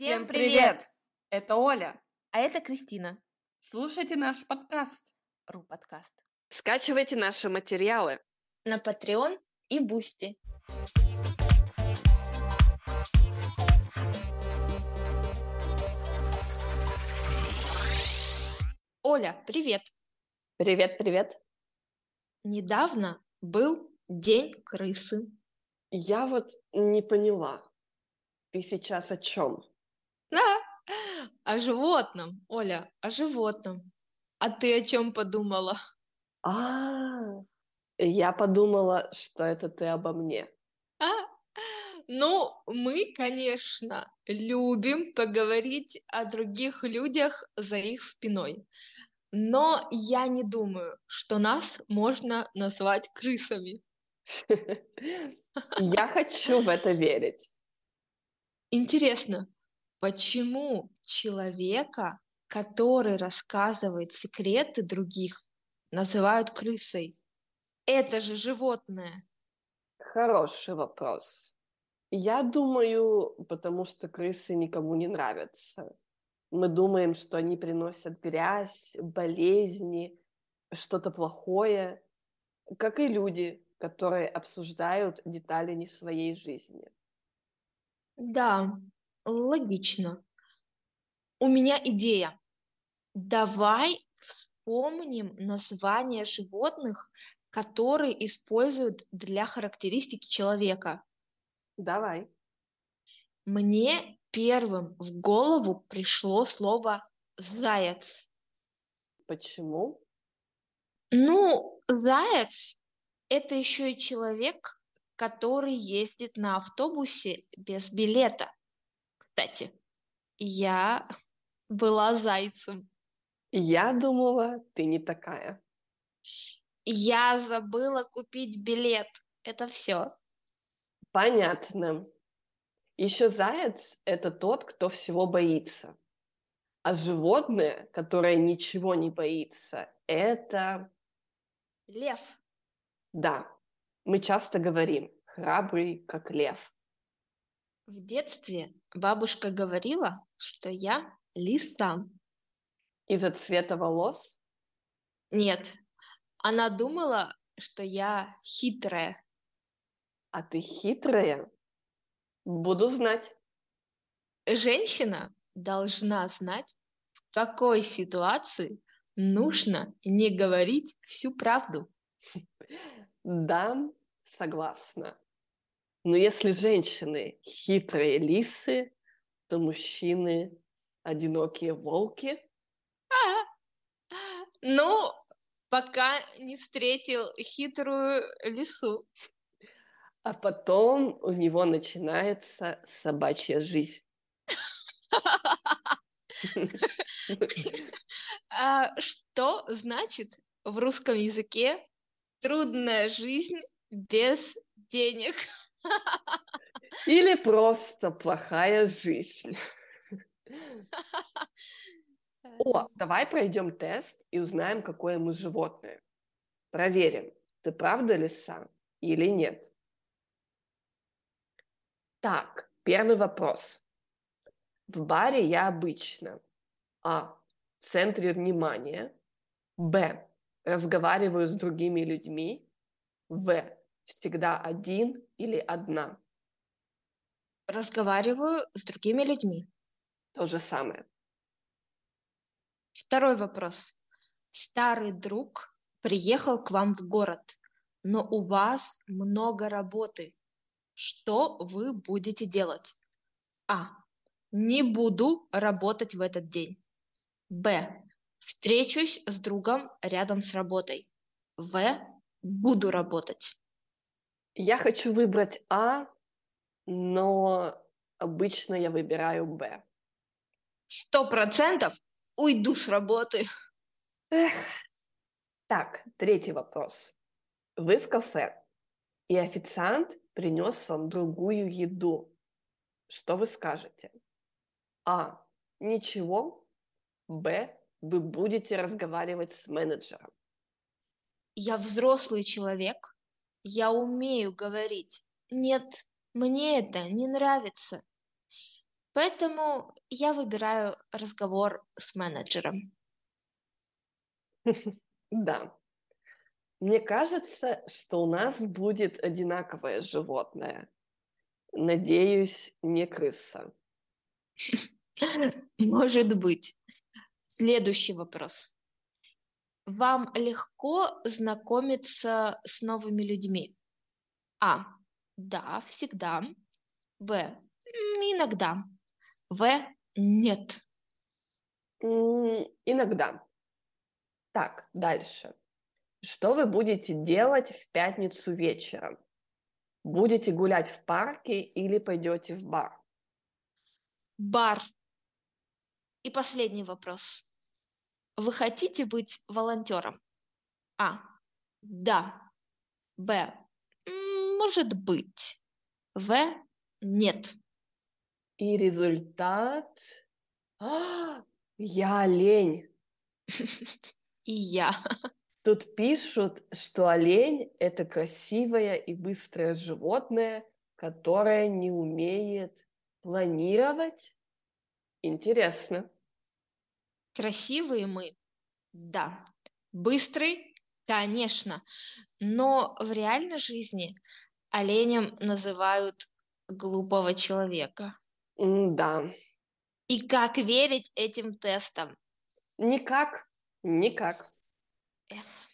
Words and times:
Всем 0.00 0.28
привет! 0.28 0.92
Это 1.28 1.56
Оля. 1.56 2.00
А 2.30 2.38
это 2.38 2.60
Кристина. 2.60 3.20
Слушайте 3.58 4.14
наш 4.14 4.46
подкаст. 4.46 5.12
Ру 5.48 5.64
подкаст. 5.64 6.12
Скачивайте 6.50 7.16
наши 7.16 7.48
материалы. 7.48 8.20
На 8.64 8.78
Patreon 8.78 9.40
и 9.68 9.80
Boosty. 9.80 10.38
Оля, 19.02 19.42
привет! 19.48 19.82
Привет, 20.58 20.96
привет. 20.96 21.40
Недавно 22.44 23.20
был 23.40 23.90
День 24.08 24.52
крысы. 24.62 25.28
Я 25.90 26.28
вот 26.28 26.52
не 26.72 27.02
поняла. 27.02 27.68
Ты 28.52 28.62
сейчас 28.62 29.10
о 29.10 29.16
чем? 29.16 29.67
Да, 30.30 30.58
о 31.44 31.58
животном, 31.58 32.44
Оля, 32.48 32.90
о 33.00 33.10
животном. 33.10 33.92
А 34.38 34.50
ты 34.50 34.78
о 34.78 34.82
чем 34.82 35.12
подумала? 35.12 35.76
А, 36.42 37.44
я 37.98 38.32
подумала, 38.32 39.08
что 39.12 39.44
это 39.44 39.68
ты 39.68 39.86
обо 39.86 40.12
мне. 40.12 40.48
А? 41.00 41.06
Ну, 42.06 42.50
мы, 42.66 43.12
конечно, 43.14 44.10
любим 44.26 45.12
поговорить 45.12 46.02
о 46.06 46.24
других 46.24 46.84
людях 46.84 47.44
за 47.56 47.76
их 47.76 48.02
спиной. 48.02 48.66
Но 49.30 49.86
я 49.90 50.26
не 50.26 50.42
думаю, 50.42 50.96
что 51.06 51.38
нас 51.38 51.82
можно 51.88 52.48
назвать 52.54 53.10
крысами. 53.12 53.82
Я 55.78 56.08
хочу 56.08 56.62
в 56.62 56.68
это 56.68 56.92
верить. 56.92 57.52
Интересно, 58.70 59.48
почему 60.00 60.90
человека, 61.02 62.20
который 62.46 63.16
рассказывает 63.16 64.12
секреты 64.12 64.82
других, 64.82 65.48
называют 65.90 66.50
крысой? 66.50 67.16
Это 67.86 68.20
же 68.20 68.36
животное. 68.36 69.24
Хороший 69.98 70.74
вопрос. 70.74 71.54
Я 72.10 72.42
думаю, 72.42 73.34
потому 73.48 73.84
что 73.84 74.08
крысы 74.08 74.54
никому 74.54 74.94
не 74.94 75.08
нравятся. 75.08 75.94
Мы 76.50 76.68
думаем, 76.68 77.12
что 77.12 77.36
они 77.36 77.56
приносят 77.56 78.20
грязь, 78.22 78.96
болезни, 78.98 80.18
что-то 80.72 81.10
плохое, 81.10 82.02
как 82.78 82.98
и 83.00 83.08
люди, 83.08 83.64
которые 83.78 84.28
обсуждают 84.28 85.20
детали 85.24 85.74
не 85.74 85.86
своей 85.86 86.34
жизни. 86.34 86.90
Да, 88.16 88.80
логично. 89.28 90.24
У 91.38 91.48
меня 91.48 91.80
идея. 91.84 92.38
Давай 93.14 94.04
вспомним 94.14 95.34
названия 95.36 96.24
животных, 96.24 97.10
которые 97.50 98.24
используют 98.26 99.06
для 99.12 99.44
характеристики 99.44 100.26
человека. 100.26 101.02
Давай. 101.76 102.28
Мне 103.46 104.18
первым 104.30 104.94
в 104.98 105.12
голову 105.20 105.86
пришло 105.88 106.44
слово 106.44 107.08
заяц. 107.36 108.30
Почему? 109.26 110.00
Ну, 111.10 111.80
заяц– 111.88 112.82
это 113.28 113.54
еще 113.54 113.92
и 113.92 113.98
человек, 113.98 114.80
который 115.16 115.74
ездит 115.74 116.36
на 116.36 116.56
автобусе 116.58 117.44
без 117.56 117.90
билета. 117.90 118.52
Кстати, 119.38 119.70
я 120.38 121.08
была 121.68 122.16
зайцем. 122.16 122.90
Я 123.52 123.92
думала, 123.92 124.64
ты 124.74 124.84
не 124.84 124.98
такая. 124.98 125.62
Я 126.84 127.38
забыла 127.38 128.02
купить 128.02 128.58
билет. 128.58 129.06
Это 129.44 129.68
все. 129.68 130.16
Понятно. 131.12 132.04
Еще 132.96 133.28
заяц– 133.28 134.00
это 134.04 134.32
тот, 134.32 134.64
кто 134.64 134.88
всего 134.88 135.24
боится. 135.28 135.96
А 136.82 136.94
животное, 136.94 137.88
которое 137.92 138.34
ничего 138.38 138.96
не 138.96 139.08
боится, 139.08 139.88
это... 140.08 140.90
Лев. 141.86 142.40
Да, 143.12 143.46
мы 144.04 144.18
часто 144.18 144.58
говорим 144.58 145.12
«храбрый, 145.26 146.04
как 146.08 146.32
лев». 146.32 146.74
В 147.86 148.04
детстве 148.04 148.74
бабушка 148.94 149.50
говорила, 149.50 150.24
что 150.36 150.68
я 150.68 151.16
лиса. 151.34 152.06
Из-за 153.06 153.30
цвета 153.30 153.76
волос? 153.76 154.38
Нет, 155.30 155.74
она 156.38 156.70
думала, 156.70 157.36
что 157.58 157.82
я 157.82 158.36
хитрая. 158.44 159.22
А 160.30 160.42
ты 160.42 160.60
хитрая? 160.60 161.50
Буду 162.44 162.88
знать. 162.88 163.34
Женщина 164.46 165.34
должна 165.54 166.28
знать, 166.28 166.76
в 167.12 167.22
какой 167.32 167.82
ситуации 167.82 168.80
нужно 169.16 169.94
не 170.04 170.30
говорить 170.30 170.96
всю 171.02 171.34
правду. 171.34 171.90
Да, 173.24 173.76
согласна. 174.24 175.18
Но 176.08 176.16
если 176.16 176.52
женщины 176.52 177.38
хитрые 177.44 178.16
лисы, 178.16 178.94
то 179.46 179.58
мужчины 179.58 180.58
одинокие 181.02 181.74
волки. 181.74 182.42
Ну, 184.62 185.12
пока 185.68 186.18
не 186.38 186.56
встретил 186.56 187.26
хитрую 187.38 188.22
лису. 188.44 189.06
А 190.22 190.32
потом 190.32 191.18
у 191.20 191.30
него 191.30 191.66
начинается 191.66 192.80
собачья 192.84 193.60
жизнь. 193.60 194.06
А 198.48 198.98
что 198.98 199.62
значит 199.68 200.32
в 200.64 200.78
русском 200.78 201.16
языке 201.16 201.86
трудная 202.40 203.10
жизнь 203.10 203.60
без 203.90 204.56
денег? 204.74 205.34
Или 207.06 207.36
просто 207.36 208.10
плохая 208.10 208.86
жизнь. 208.88 209.56
О, 212.58 212.88
давай 212.94 213.26
пройдем 213.26 213.70
тест 213.70 214.22
и 214.30 214.38
узнаем, 214.38 214.82
какое 214.82 215.18
мы 215.18 215.32
животное. 215.32 216.02
Проверим, 216.70 217.32
ты 217.62 217.72
правда 217.72 218.16
лиса 218.16 218.68
или 219.00 219.26
нет. 219.26 219.72
Так, 222.20 222.68
первый 222.82 223.16
вопрос. 223.16 223.84
В 224.88 225.04
баре 225.04 225.44
я 225.44 225.68
обычно 225.68 226.40
А. 227.02 227.38
В 227.76 227.82
центре 227.82 228.32
внимания. 228.32 229.14
Б. 229.76 230.26
Разговариваю 230.64 231.46
с 231.46 231.54
другими 231.54 232.00
людьми. 232.00 232.68
В. 233.28 233.62
Всегда 234.08 234.58
один 234.58 235.22
или 235.36 235.58
одна. 235.58 236.18
Разговариваю 237.66 238.62
с 238.72 238.84
другими 238.84 239.22
людьми. 239.22 239.68
То 240.32 240.46
же 240.46 240.58
самое. 240.58 241.06
Второй 242.94 243.36
вопрос. 243.36 243.94
Старый 244.50 245.12
друг 245.12 245.76
приехал 246.00 246.64
к 246.64 246.70
вам 246.70 246.94
в 246.94 247.02
город, 247.02 247.58
но 248.02 248.26
у 248.30 248.46
вас 248.46 249.02
много 249.08 249.68
работы. 249.68 250.34
Что 250.94 251.58
вы 251.58 251.92
будете 251.92 252.46
делать? 252.46 252.96
А. 253.66 253.88
Не 254.52 254.82
буду 254.82 255.46
работать 255.52 256.14
в 256.14 256.22
этот 256.22 256.48
день. 256.48 256.82
Б. 257.50 258.02
Встречусь 258.38 259.20
с 259.26 259.38
другом 259.38 259.90
рядом 260.00 260.40
с 260.40 260.54
работой. 260.54 261.06
В. 261.58 261.98
Буду 262.40 262.90
работать. 262.90 263.58
Я 264.60 264.76
хочу 264.76 265.12
выбрать 265.12 265.62
А, 265.70 266.08
но 266.84 267.80
обычно 268.18 268.74
я 268.74 268.90
выбираю 268.90 269.46
Б. 269.46 269.84
Сто 270.88 271.30
процентов 271.30 271.94
уйду 272.34 272.74
с 272.74 272.88
работы. 272.88 273.44
Эх. 274.30 274.52
Так, 275.68 276.04
третий 276.16 276.50
вопрос. 276.50 277.14
Вы 277.76 277.98
в 277.98 278.08
кафе, 278.08 278.60
и 279.28 279.36
официант 279.38 280.18
принес 280.34 280.88
вам 280.88 281.08
другую 281.08 281.72
еду. 281.72 282.36
Что 283.06 283.36
вы 283.36 283.46
скажете? 283.46 284.10
А. 285.04 285.40
Ничего. 285.78 286.66
Б. 287.28 287.78
Вы 288.00 288.18
будете 288.18 288.74
разговаривать 288.74 289.52
с 289.52 289.68
менеджером. 289.68 290.32
Я 291.54 291.76
взрослый 291.76 292.42
человек. 292.42 293.14
Я 293.70 293.92
умею 293.92 294.54
говорить. 294.54 295.26
Нет, 295.50 295.84
мне 296.32 296.78
это 296.78 297.10
не 297.10 297.28
нравится. 297.28 298.02
Поэтому 299.12 299.94
я 300.08 300.32
выбираю 300.32 300.96
разговор 301.12 301.84
с 301.98 302.14
менеджером. 302.14 302.96
Да. 305.30 305.76
Мне 306.80 307.00
кажется, 307.00 307.84
что 307.86 308.22
у 308.22 308.26
нас 308.26 308.64
будет 308.64 309.22
одинаковое 309.22 310.00
животное. 310.00 310.88
Надеюсь, 311.72 312.72
не 312.80 313.06
крыса. 313.06 313.74
Может 315.78 316.34
быть. 316.38 316.78
Следующий 317.48 318.14
вопрос. 318.14 318.77
Вам 319.88 320.30
легко 320.34 321.18
знакомиться 321.24 322.60
с 322.62 322.82
новыми 322.82 323.22
людьми? 323.22 323.74
А. 324.60 324.84
Да, 325.38 325.80
всегда. 325.86 326.42
Б. 327.18 327.58
Иногда. 328.34 328.84
В. 329.48 329.66
Нет. 330.14 330.80
Иногда. 332.00 333.42
Так, 334.52 334.86
дальше. 334.92 335.54
Что 336.22 336.52
вы 336.52 336.66
будете 336.66 337.14
делать 337.14 337.70
в 337.70 337.90
пятницу 337.90 338.52
вечером? 338.52 339.16
Будете 340.04 340.52
гулять 340.52 340.90
в 340.90 341.02
парке 341.06 341.60
или 341.60 341.96
пойдете 341.96 342.56
в 342.56 342.64
бар? 342.64 343.00
Бар. 344.36 344.82
И 346.24 346.30
последний 346.30 346.84
вопрос. 346.84 347.47
Вы 348.38 348.52
хотите 348.52 349.04
быть 349.04 349.42
волонтером? 349.48 350.22
А. 350.96 351.18
Да. 351.82 352.40
Б. 353.16 353.52
Может 354.06 354.92
быть. 354.92 355.60
В. 356.14 356.36
Нет. 357.00 357.54
И 358.58 358.76
результат... 358.76 359.88
А, 360.78 361.42
я 361.78 362.20
олень. 362.20 362.88
И 364.44 364.52
я. 364.52 364.92
Тут 365.64 365.96
пишут, 365.96 366.62
что 366.72 367.08
олень– 367.08 367.72
это 367.80 368.04
красивое 368.04 368.94
и 368.94 369.14
быстрое 369.14 369.74
животное, 369.74 370.64
которое 370.94 371.66
не 371.66 371.90
умеет 371.90 372.86
планировать. 373.20 374.32
Интересно. 375.22 376.08
Красивые 377.38 378.08
мы, 378.08 378.36
да. 378.92 379.44
Быстрый, 379.92 380.74
конечно. 381.06 381.84
Но 382.40 382.96
в 382.98 383.12
реальной 383.12 383.58
жизни 383.58 384.16
оленем 384.70 385.36
называют 385.38 386.16
глупого 386.66 387.34
человека. 387.34 388.18
Да. 388.56 389.22
И 390.08 390.26
как 390.26 390.58
верить 390.58 391.12
этим 391.14 391.54
тестам? 391.54 392.10
Никак, 392.76 393.48
никак. 393.84 394.50
Эх. 395.28 395.67